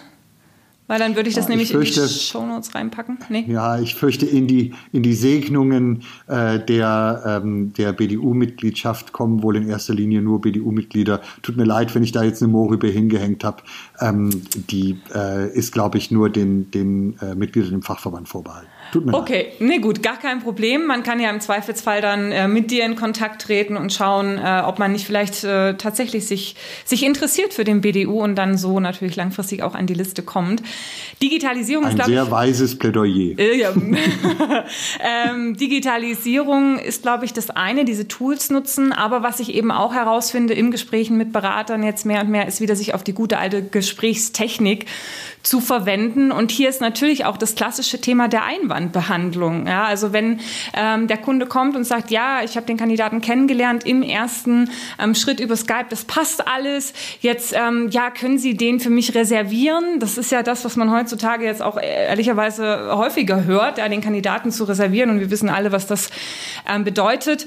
[0.93, 3.17] Weil dann würde ich das ja, nämlich ich fürchte, in die Shownotes reinpacken.
[3.31, 3.47] Nee?
[3.49, 9.57] Ja, ich fürchte, in die, in die Segnungen äh, der, ähm, der BDU-Mitgliedschaft kommen wohl
[9.57, 11.23] in erster Linie nur BDU-Mitglieder.
[11.41, 13.63] Tut mir leid, wenn ich da jetzt eine Mohrrübe hingehängt habe.
[14.01, 18.69] Ähm, die äh, ist, glaube ich, nur den, den äh, Mitgliedern im Fachverband vorbehalten.
[18.93, 19.61] Tut mir okay, leid.
[19.61, 20.85] nee, gut, gar kein Problem.
[20.85, 24.63] Man kann ja im Zweifelsfall dann äh, mit dir in Kontakt treten und schauen, äh,
[24.67, 28.81] ob man nicht vielleicht äh, tatsächlich sich, sich interessiert für den BDU und dann so
[28.81, 30.63] natürlich langfristig auch an die Liste kommt.
[31.23, 32.19] Digitalisierung Ein ist, glaube ich.
[32.19, 33.39] Ein sehr weises Plädoyer.
[33.39, 33.73] Äh, ja.
[35.31, 38.93] ähm, Digitalisierung ist, glaube ich, das eine, diese Tools nutzen.
[38.93, 42.61] Aber was ich eben auch herausfinde im Gesprächen mit Beratern jetzt mehr und mehr, ist
[42.61, 44.85] wieder sich auf die gute alte Gesprächstechnik
[45.43, 46.31] zu verwenden.
[46.31, 48.45] Und hier ist natürlich auch das klassische Thema der
[48.83, 49.67] Einwandbehandlung.
[49.67, 50.41] Ja, also wenn
[50.75, 55.15] ähm, der Kunde kommt und sagt, ja, ich habe den Kandidaten kennengelernt im ersten ähm,
[55.15, 56.93] Schritt über Skype, das passt alles.
[57.21, 59.99] Jetzt, ähm, ja, können Sie den für mich reservieren?
[60.01, 64.51] Das ist ja das, was man heutzutage jetzt auch ehrlicherweise häufiger hört, ja, den Kandidaten
[64.51, 65.11] zu reservieren.
[65.11, 66.11] Und wir wissen alle, was das
[66.69, 67.47] ähm, bedeutet.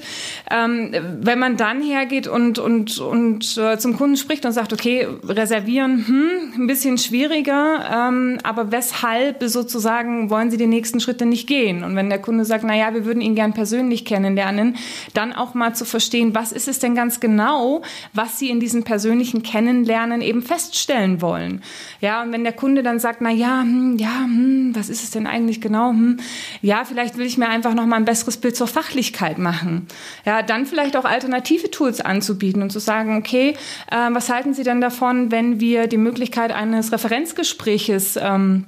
[0.50, 5.06] Ähm, wenn man dann hergeht und, und, und äh, zum Kunden spricht und sagt, okay,
[5.24, 11.46] reservieren, hm, ein bisschen schwieriger ähm, aber weshalb sozusagen wollen Sie die nächsten Schritte nicht
[11.46, 11.84] gehen?
[11.84, 14.76] Und wenn der Kunde sagt, na ja, wir würden ihn gern persönlich kennenlernen,
[15.14, 18.84] dann auch mal zu verstehen, was ist es denn ganz genau, was Sie in diesem
[18.84, 21.62] persönlichen Kennenlernen eben feststellen wollen?
[22.00, 25.10] Ja, und wenn der Kunde dann sagt, na ja, hm, ja, hm, was ist es
[25.10, 25.90] denn eigentlich genau?
[25.90, 26.18] Hm,
[26.62, 29.86] ja, vielleicht will ich mir einfach noch mal ein besseres Bild zur Fachlichkeit machen.
[30.24, 33.54] Ja, dann vielleicht auch alternative Tools anzubieten und zu sagen, okay,
[33.90, 38.66] äh, was halten Sie denn davon, wenn wir die Möglichkeit eines Referenzgesprächs Gespräches ähm,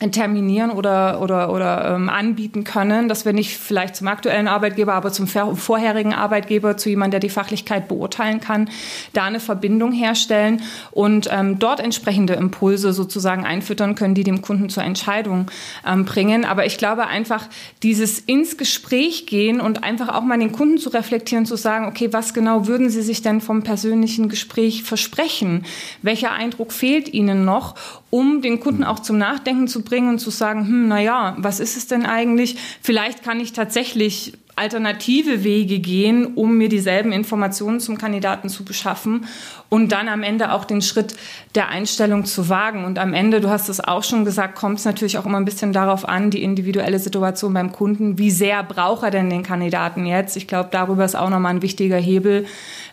[0.00, 5.10] terminieren oder, oder, oder ähm, anbieten können, dass wir nicht vielleicht zum aktuellen Arbeitgeber, aber
[5.10, 8.70] zum vorherigen Arbeitgeber, zu jemandem, der die Fachlichkeit beurteilen kann,
[9.12, 14.68] da eine Verbindung herstellen und ähm, dort entsprechende Impulse sozusagen einfüttern können, die dem Kunden
[14.68, 15.50] zur Entscheidung
[15.84, 16.44] ähm, bringen.
[16.44, 17.46] Aber ich glaube einfach,
[17.82, 22.12] dieses ins Gespräch gehen und einfach auch mal den Kunden zu reflektieren, zu sagen, okay,
[22.12, 25.64] was genau würden Sie sich denn vom persönlichen Gespräch versprechen?
[26.02, 27.74] Welcher Eindruck fehlt Ihnen noch,
[28.10, 31.60] um den Kunden auch zum Nachdenken zu bringen und zu sagen, hm, na ja, was
[31.60, 32.56] ist es denn eigentlich?
[32.82, 39.26] Vielleicht kann ich tatsächlich alternative Wege gehen, um mir dieselben Informationen zum Kandidaten zu beschaffen
[39.68, 41.14] und dann am Ende auch den Schritt
[41.54, 42.84] der Einstellung zu wagen.
[42.84, 45.44] Und am Ende, du hast es auch schon gesagt, kommt es natürlich auch immer ein
[45.44, 48.18] bisschen darauf an, die individuelle Situation beim Kunden.
[48.18, 50.36] Wie sehr braucht er denn den Kandidaten jetzt?
[50.36, 52.46] Ich glaube, darüber ist auch nochmal ein wichtiger Hebel.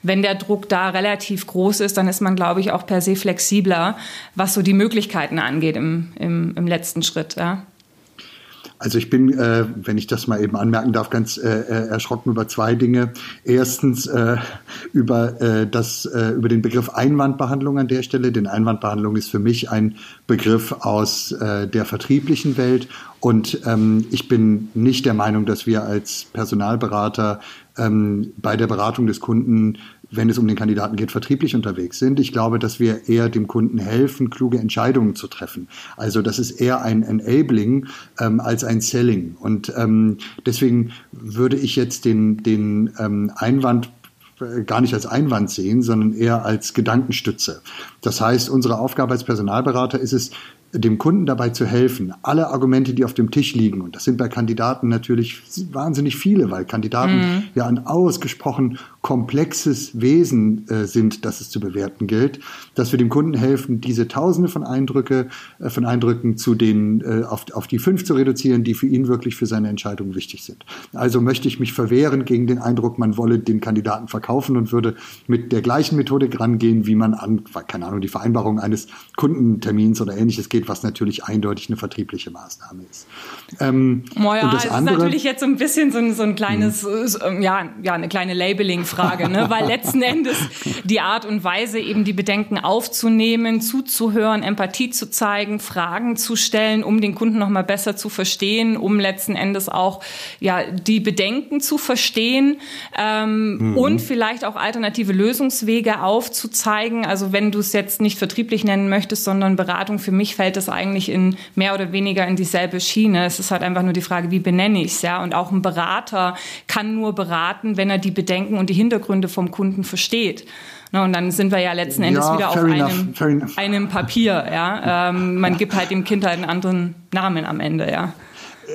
[0.04, 3.16] Wenn der Druck da relativ groß ist, dann ist man, glaube ich, auch per se
[3.16, 3.98] flexibler,
[4.36, 7.36] was so die Möglichkeiten angeht im, im, im letzten Schritt.
[7.36, 7.64] Ja.
[8.78, 12.32] Also ich bin, äh, wenn ich das mal eben anmerken darf, ganz äh, äh, erschrocken
[12.32, 13.14] über zwei Dinge.
[13.44, 14.38] Erstens äh,
[14.94, 18.32] über äh, das äh, über den Begriff Einwandbehandlung an der Stelle.
[18.32, 19.96] Denn Einwandbehandlung ist für mich ein
[20.28, 22.88] Begriff aus der vertrieblichen Welt
[23.26, 27.40] und ähm, ich bin nicht der Meinung, dass wir als Personalberater
[27.76, 29.80] ähm, bei der Beratung des Kunden
[30.16, 32.20] wenn es um den Kandidaten geht, vertrieblich unterwegs sind.
[32.20, 35.68] Ich glaube, dass wir eher dem Kunden helfen, kluge Entscheidungen zu treffen.
[35.98, 37.88] Also das ist eher ein Enabling
[38.20, 39.36] ähm, als ein Selling.
[39.40, 43.90] Und ähm, deswegen würde ich jetzt den, den ähm, Einwand
[44.40, 47.62] äh, gar nicht als Einwand sehen, sondern eher als Gedankenstütze.
[48.02, 50.32] Das heißt, unsere Aufgabe als Personalberater ist es,
[50.74, 54.18] dem Kunden dabei zu helfen, alle Argumente, die auf dem Tisch liegen, und das sind
[54.18, 57.44] bei Kandidaten natürlich wahnsinnig viele, weil Kandidaten mhm.
[57.56, 62.40] ja ein ausgesprochen komplexes Wesen äh, sind, das es zu bewerten gilt,
[62.74, 65.28] dass wir dem Kunden helfen, diese Tausende von Eindrücke,
[65.60, 69.08] äh, von Eindrücken zu den äh, auf, auf die fünf zu reduzieren, die für ihn
[69.08, 70.66] wirklich für seine Entscheidung wichtig sind.
[70.92, 74.96] Also möchte ich mich verwehren gegen den Eindruck, man wolle den Kandidaten verkaufen und würde
[75.28, 78.88] mit der gleichen Methodik rangehen, wie man an, keine Ahnung, die Vereinbarung eines
[79.18, 83.06] Kundentermins oder ähnliches geht, was natürlich eindeutig eine vertriebliche Maßnahme ist.
[83.60, 86.34] Ähm, Moja, und das, andere, ist natürlich jetzt so ein bisschen so ein, so ein
[86.34, 87.44] kleines, hm.
[87.44, 88.95] ja, ja, eine kleine Labeling-Frage,
[89.30, 89.50] ne?
[89.50, 90.38] weil letzten Endes
[90.84, 96.84] die Art und Weise, eben die Bedenken aufzunehmen, zuzuhören, Empathie zu zeigen, Fragen zu stellen,
[96.84, 100.02] um den Kunden nochmal besser zu verstehen, um letzten Endes auch
[100.40, 102.58] ja, die Bedenken zu verstehen
[102.98, 103.78] ähm, mhm.
[103.78, 107.06] und vielleicht auch alternative Lösungswege aufzuzeigen.
[107.06, 110.70] Also wenn du es jetzt nicht vertrieblich nennen möchtest, sondern Beratung, für mich fällt das
[110.70, 113.26] eigentlich in mehr oder weniger in dieselbe Schiene.
[113.26, 115.22] Es ist halt einfach nur die Frage, wie benenne ich es, ja?
[115.22, 116.36] Und auch ein Berater
[116.68, 120.46] kann nur beraten, wenn er die Bedenken und die Hintergründe vom Kunden versteht.
[120.92, 124.46] und dann sind wir ja letzten Endes ja, wieder auf einem, einem Papier.
[124.52, 125.10] Ja?
[125.10, 127.92] Ähm, man gibt halt dem Kind halt einen anderen Namen am Ende.
[127.92, 128.14] Ja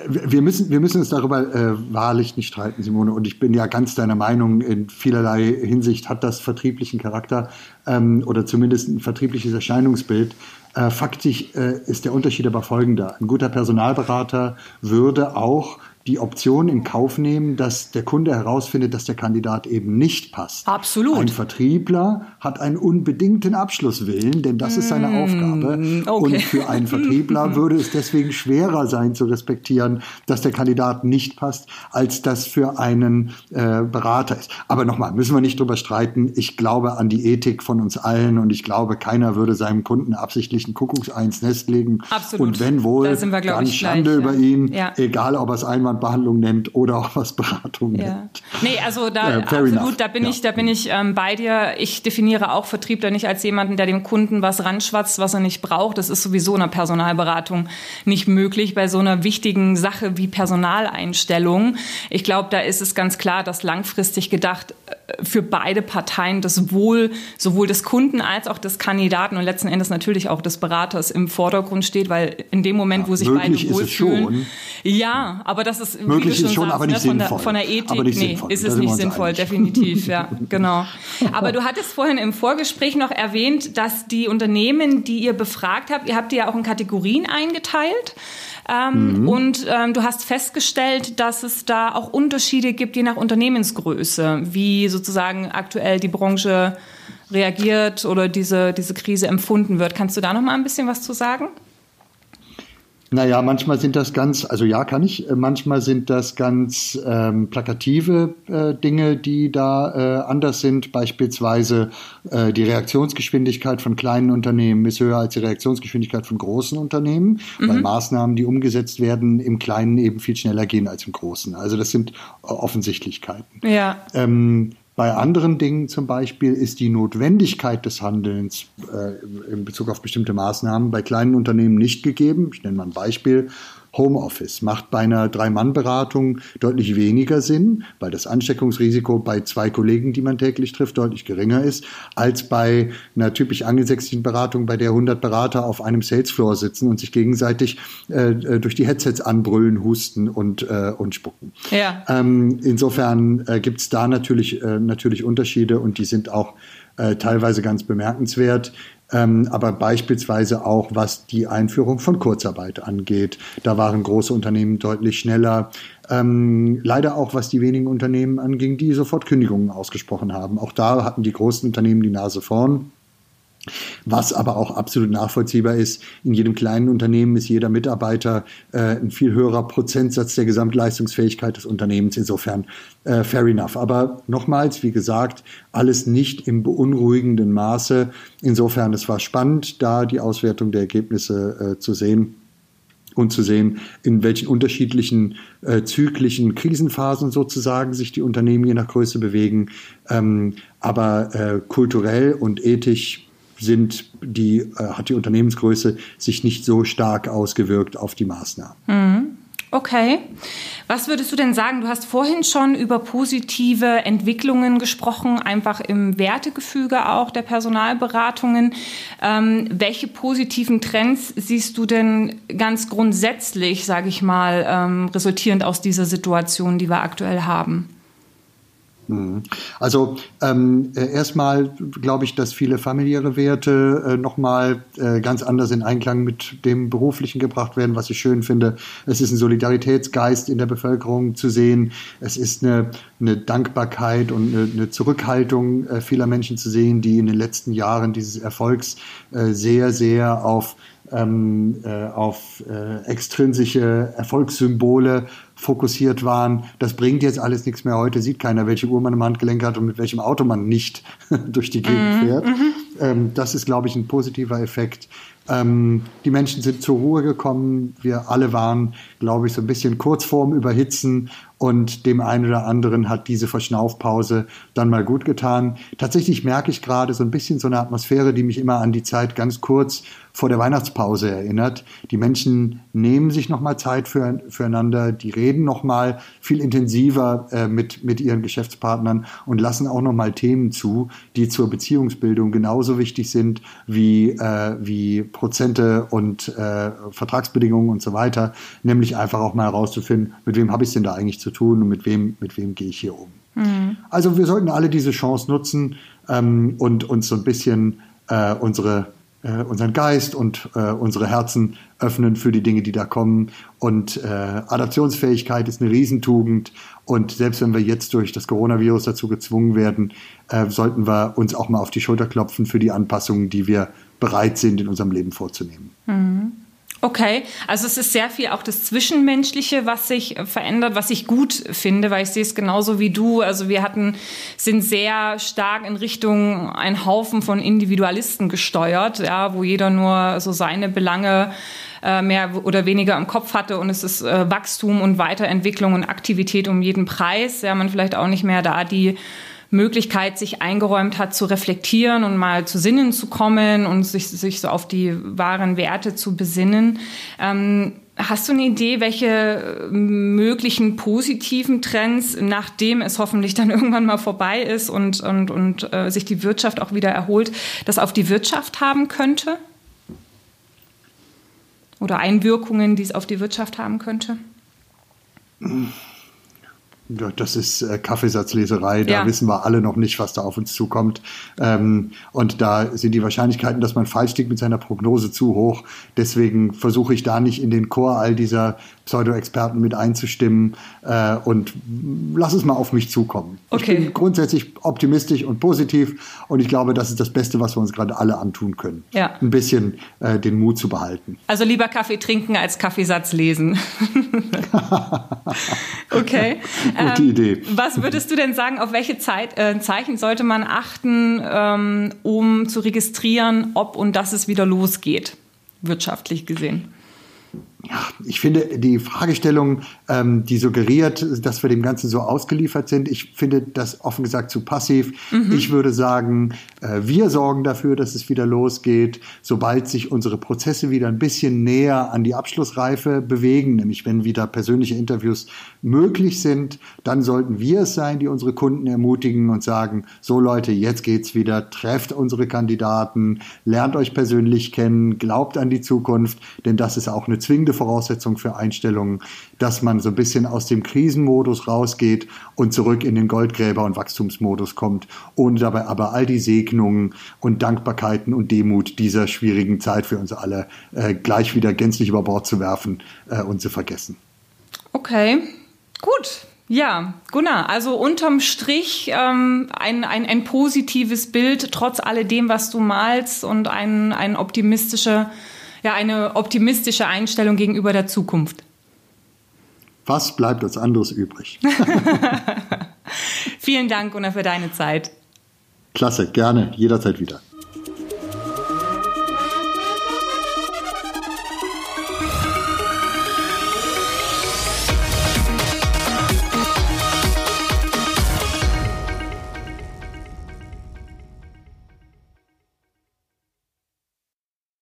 [0.09, 3.13] wir müssen, wir müssen uns darüber äh, wahrlich nicht streiten, Simone.
[3.13, 7.49] Und ich bin ja ganz deiner Meinung, in vielerlei Hinsicht hat das vertrieblichen Charakter
[7.87, 10.35] ähm, oder zumindest ein vertriebliches Erscheinungsbild.
[10.75, 13.17] Äh, faktisch äh, ist der Unterschied aber folgender.
[13.21, 19.05] Ein guter Personalberater würde auch die Option in Kauf nehmen, dass der Kunde herausfindet, dass
[19.05, 20.67] der Kandidat eben nicht passt.
[20.67, 21.19] Absolut.
[21.19, 26.03] Ein Vertriebler hat einen unbedingten Abschlusswillen, denn das ist seine mm, Aufgabe.
[26.07, 26.35] Okay.
[26.35, 31.37] Und für einen Vertriebler würde es deswegen schwerer sein zu respektieren, dass der Kandidat nicht
[31.37, 34.51] passt, als das für einen äh, Berater ist.
[34.69, 36.33] Aber nochmal, müssen wir nicht drüber streiten.
[36.35, 40.15] Ich glaube an die Ethik von uns allen und ich glaube, keiner würde seinem Kunden
[40.15, 41.99] absichtlich ein Kuckucksei ins Nest legen.
[42.09, 42.47] Absolut.
[42.47, 44.41] Und wenn wohl, da wir, dann Schande gleich, über ja.
[44.41, 44.93] ihn, ja.
[44.97, 48.15] egal ob er es einmal Behandlung nennt oder auch was Beratung ja.
[48.15, 48.43] nennt.
[48.63, 49.97] Nee, also da äh, absolut, enough.
[49.97, 50.31] da bin ja.
[50.31, 51.75] ich, da bin ich ähm, bei dir.
[51.79, 55.63] Ich definiere auch Vertriebler nicht als jemanden, der dem Kunden was ranschwatzt, was er nicht
[55.63, 55.99] braucht.
[55.99, 57.69] Das ist sowieso in einer Personalberatung
[58.05, 61.77] nicht möglich bei so einer wichtigen Sache wie Personaleinstellung.
[62.11, 66.73] Ich glaube, da ist es ganz klar, dass langfristig gedacht äh, für beide Parteien das
[66.73, 71.11] Wohl sowohl des Kunden als auch des Kandidaten und letzten Endes natürlich auch des Beraters
[71.11, 74.47] im Vordergrund steht, weil in dem Moment, wo sich beide wohlfühlen,
[74.83, 77.39] ja, aber das ist möglich ist schon, sagst, aber nicht ne, sinnvoll.
[77.39, 78.53] Von der, von der Ethik, aber nicht nee, sinnvoll.
[78.53, 80.87] ist es nicht sinnvoll, definitiv, ja, genau.
[81.33, 86.09] Aber du hattest vorhin im Vorgespräch noch erwähnt, dass die Unternehmen, die ihr befragt habt,
[86.09, 88.15] ihr habt die ja auch in Kategorien eingeteilt.
[88.69, 89.29] Ähm, mhm.
[89.29, 94.89] Und ähm, du hast festgestellt, dass es da auch Unterschiede gibt, je nach Unternehmensgröße, wie
[94.89, 96.77] sozusagen aktuell die Branche
[97.31, 99.95] reagiert oder diese, diese Krise empfunden wird.
[99.95, 101.49] Kannst du da noch mal ein bisschen was zu sagen?
[103.13, 107.49] Naja, manchmal sind das ganz, also ja, kann ich, äh, manchmal sind das ganz ähm,
[107.51, 110.93] plakative äh, Dinge, die da äh, anders sind.
[110.93, 111.91] Beispielsweise
[112.31, 117.69] äh, die Reaktionsgeschwindigkeit von kleinen Unternehmen ist höher als die Reaktionsgeschwindigkeit von großen Unternehmen, mhm.
[117.69, 121.57] weil Maßnahmen, die umgesetzt werden, im Kleinen eben viel schneller gehen als im Großen.
[121.57, 123.61] Also das sind Offensichtlichkeiten.
[123.65, 123.99] Ja.
[124.15, 124.71] Ähm,
[125.01, 129.15] bei anderen Dingen zum Beispiel ist die Notwendigkeit des Handelns äh,
[129.51, 132.51] in Bezug auf bestimmte Maßnahmen bei kleinen Unternehmen nicht gegeben.
[132.53, 133.49] Ich nenne mal ein Beispiel.
[133.97, 140.23] Homeoffice macht bei einer Drei-Mann-Beratung deutlich weniger Sinn, weil das Ansteckungsrisiko bei zwei Kollegen, die
[140.23, 145.21] man täglich trifft, deutlich geringer ist, als bei einer typisch angesetzten Beratung, bei der 100
[145.21, 150.29] Berater auf einem Salesfloor sitzen und sich gegenseitig äh, äh, durch die Headsets anbrüllen, husten
[150.29, 151.53] und, äh, und spucken.
[151.71, 152.05] Ja.
[152.09, 156.55] Ähm, insofern äh, gibt es da natürlich, äh, natürlich Unterschiede und die sind auch
[156.97, 158.73] äh, teilweise ganz bemerkenswert
[159.13, 163.39] ähm, aber beispielsweise auch was die Einführung von Kurzarbeit angeht.
[163.63, 165.71] Da waren große Unternehmen deutlich schneller.
[166.09, 170.59] Ähm, leider auch was die wenigen Unternehmen anging, die sofort Kündigungen ausgesprochen haben.
[170.59, 172.93] Auch da hatten die großen Unternehmen die Nase vorn.
[174.07, 179.11] Was aber auch absolut nachvollziehbar ist, in jedem kleinen Unternehmen ist jeder Mitarbeiter äh, ein
[179.11, 182.17] viel höherer Prozentsatz der Gesamtleistungsfähigkeit des Unternehmens.
[182.17, 182.65] Insofern
[183.05, 183.77] äh, fair enough.
[183.77, 188.11] Aber nochmals, wie gesagt, alles nicht im beunruhigenden Maße.
[188.41, 192.37] Insofern, es war spannend, da die Auswertung der Ergebnisse äh, zu sehen
[193.15, 198.89] und zu sehen, in welchen unterschiedlichen äh, zyklischen Krisenphasen sozusagen sich die Unternehmen je nach
[198.89, 199.67] Größe bewegen.
[200.09, 203.27] Ähm, aber äh, kulturell und ethisch
[203.61, 208.77] sind die, äh, hat die Unternehmensgröße sich nicht so stark ausgewirkt auf die Maßnahmen.
[208.87, 209.37] Mhm.
[209.73, 210.19] Okay.
[210.89, 211.81] Was würdest du denn sagen?
[211.81, 218.75] Du hast vorhin schon über positive Entwicklungen gesprochen, einfach im Wertegefüge auch der Personalberatungen.
[219.23, 225.81] Ähm, welche positiven Trends siehst du denn ganz grundsätzlich, sage ich mal, ähm, resultierend aus
[225.81, 227.89] dieser Situation, die wir aktuell haben?
[229.15, 229.43] Mhm.
[229.79, 231.71] Also ähm, äh, erstmal
[232.01, 236.91] glaube ich, dass viele familiäre Werte äh, nochmal äh, ganz anders in Einklang mit dem
[236.91, 238.77] Beruflichen gebracht werden, was ich schön finde.
[239.07, 241.93] Es ist ein Solidaritätsgeist in der Bevölkerung zu sehen.
[242.21, 247.19] Es ist eine, eine Dankbarkeit und eine, eine Zurückhaltung äh, vieler Menschen zu sehen, die
[247.19, 248.97] in den letzten Jahren dieses Erfolgs
[249.33, 250.77] äh, sehr, sehr auf
[251.13, 255.27] ähm, äh, auf äh, extrinsische Erfolgssymbole
[255.61, 256.65] fokussiert waren.
[256.79, 257.99] Das bringt jetzt alles nichts mehr.
[257.99, 261.05] Heute sieht keiner, welche Uhr man im Handgelenk hat und mit welchem Auto man nicht
[261.47, 262.27] durch die Gegend mhm.
[262.27, 262.47] fährt.
[262.47, 262.73] Mhm.
[263.01, 265.09] Ähm, das ist, glaube ich, ein positiver Effekt.
[265.51, 267.95] Ähm, die Menschen sind zur Ruhe gekommen.
[268.01, 272.67] Wir alle waren, glaube ich, so ein bisschen kurz vorm Überhitzen und dem einen oder
[272.67, 275.77] anderen hat diese Verschnaufpause dann mal gut getan.
[275.99, 279.03] Tatsächlich merke ich gerade so ein bisschen so eine Atmosphäre, die mich immer an die
[279.03, 281.85] Zeit ganz kurz vor der Weihnachtspause erinnert.
[282.11, 288.05] Die Menschen nehmen sich nochmal Zeit für, füreinander, die reden nochmal viel intensiver äh, mit,
[288.05, 293.61] mit ihren Geschäftspartnern und lassen auch nochmal Themen zu, die zur Beziehungsbildung genauso wichtig sind
[293.87, 298.53] wie, äh, wie Prozente und äh, Vertragsbedingungen und so weiter.
[298.83, 301.81] Nämlich einfach auch mal herauszufinden, mit wem habe ich es denn da eigentlich zu tun
[301.81, 303.31] und mit wem, mit wem gehe ich hier um.
[303.55, 303.97] Mhm.
[304.11, 305.97] Also wir sollten alle diese Chance nutzen
[306.29, 311.77] ähm, und uns so ein bisschen äh, unsere äh, unseren Geist und äh, unsere Herzen
[311.99, 313.51] öffnen für die Dinge, die da kommen.
[313.79, 316.73] Und äh, Adaptionsfähigkeit ist eine Riesentugend.
[317.05, 320.13] Und selbst wenn wir jetzt durch das Coronavirus dazu gezwungen werden,
[320.49, 323.89] äh, sollten wir uns auch mal auf die Schulter klopfen für die Anpassungen, die wir
[324.19, 325.91] bereit sind, in unserem Leben vorzunehmen.
[326.07, 326.53] Mhm.
[327.03, 331.55] Okay, also es ist sehr viel auch das Zwischenmenschliche, was sich verändert, was ich gut
[331.73, 333.41] finde, weil ich sehe es genauso wie du.
[333.41, 334.17] Also wir hatten,
[334.59, 340.53] sind sehr stark in Richtung ein Haufen von Individualisten gesteuert, ja, wo jeder nur so
[340.53, 341.55] seine Belange
[342.03, 346.05] äh, mehr oder weniger im Kopf hatte und es ist äh, Wachstum und Weiterentwicklung und
[346.05, 347.63] Aktivität um jeden Preis.
[347.63, 349.17] Ja, man vielleicht auch nicht mehr da die
[349.71, 354.61] Möglichkeit sich eingeräumt hat, zu reflektieren und mal zu Sinnen zu kommen und sich, sich
[354.61, 356.99] so auf die wahren Werte zu besinnen.
[357.39, 357.93] Ähm,
[358.29, 364.61] Hast du eine Idee, welche möglichen positiven Trends, nachdem es hoffentlich dann irgendwann mal vorbei
[364.63, 367.53] ist und, und, und äh, sich die Wirtschaft auch wieder erholt,
[367.87, 369.57] das auf die Wirtschaft haben könnte?
[371.99, 374.39] Oder Einwirkungen, die es auf die Wirtschaft haben könnte?
[377.37, 379.27] Das ist äh, Kaffeesatzleserei, da ja.
[379.27, 381.21] wissen wir alle noch nicht, was da auf uns zukommt.
[381.59, 385.83] Ähm, und da sind die Wahrscheinlichkeiten, dass man falsch liegt mit seiner Prognose zu hoch.
[386.17, 388.79] Deswegen versuche ich da nicht in den Chor all dieser
[389.11, 391.73] Pseudo-Experten mit einzustimmen äh, und
[392.37, 393.59] lass es mal auf mich zukommen.
[393.71, 393.95] Okay.
[393.95, 397.81] Ich bin grundsätzlich optimistisch und positiv und ich glaube, das ist das Beste, was wir
[397.81, 399.03] uns gerade alle antun können.
[399.13, 399.35] Ja.
[399.43, 401.39] Ein bisschen äh, den Mut zu behalten.
[401.49, 403.81] Also lieber Kaffee trinken als Kaffeesatz lesen.
[406.13, 406.59] okay.
[406.97, 407.63] Gute ähm, Idee.
[407.75, 412.69] Was würdest du denn sagen, auf welche Zeit, äh, Zeichen sollte man achten, ähm, um
[412.69, 415.37] zu registrieren, ob und dass es wieder losgeht,
[415.83, 416.95] wirtschaftlich gesehen?
[417.89, 423.09] Ja, ich finde die Fragestellung, ähm, die suggeriert, dass wir dem Ganzen so ausgeliefert sind,
[423.09, 425.13] ich finde das offen gesagt zu passiv.
[425.31, 425.53] Mhm.
[425.53, 430.91] Ich würde sagen, äh, wir sorgen dafür, dass es wieder losgeht, sobald sich unsere Prozesse
[430.91, 435.47] wieder ein bisschen näher an die Abschlussreife bewegen, nämlich wenn wieder persönliche Interviews
[435.81, 440.73] möglich sind, dann sollten wir es sein, die unsere Kunden ermutigen und sagen, so Leute,
[440.73, 446.77] jetzt geht's wieder, trefft unsere Kandidaten, lernt euch persönlich kennen, glaubt an die Zukunft, denn
[446.77, 449.21] das ist auch eine zwingende gute Voraussetzung für Einstellungen,
[449.59, 453.97] dass man so ein bisschen aus dem Krisenmodus rausgeht und zurück in den Goldgräber- und
[453.97, 455.07] Wachstumsmodus kommt,
[455.37, 460.33] ohne dabei aber all die Segnungen und Dankbarkeiten und Demut dieser schwierigen Zeit für uns
[460.33, 464.17] alle äh, gleich wieder gänzlich über Bord zu werfen äh, und zu vergessen.
[464.93, 465.39] Okay,
[466.01, 466.47] gut.
[466.67, 472.81] Ja, Gunnar, also unterm Strich ähm, ein, ein, ein positives Bild, trotz alledem, was du
[472.81, 475.31] malst und ein, ein optimistischer
[475.83, 478.65] ja eine optimistische Einstellung gegenüber der Zukunft.
[480.07, 481.61] Was bleibt uns anderes übrig?
[483.59, 485.11] Vielen Dank, Gunnar, für deine Zeit.
[485.95, 487.41] Klasse, gerne, jederzeit wieder.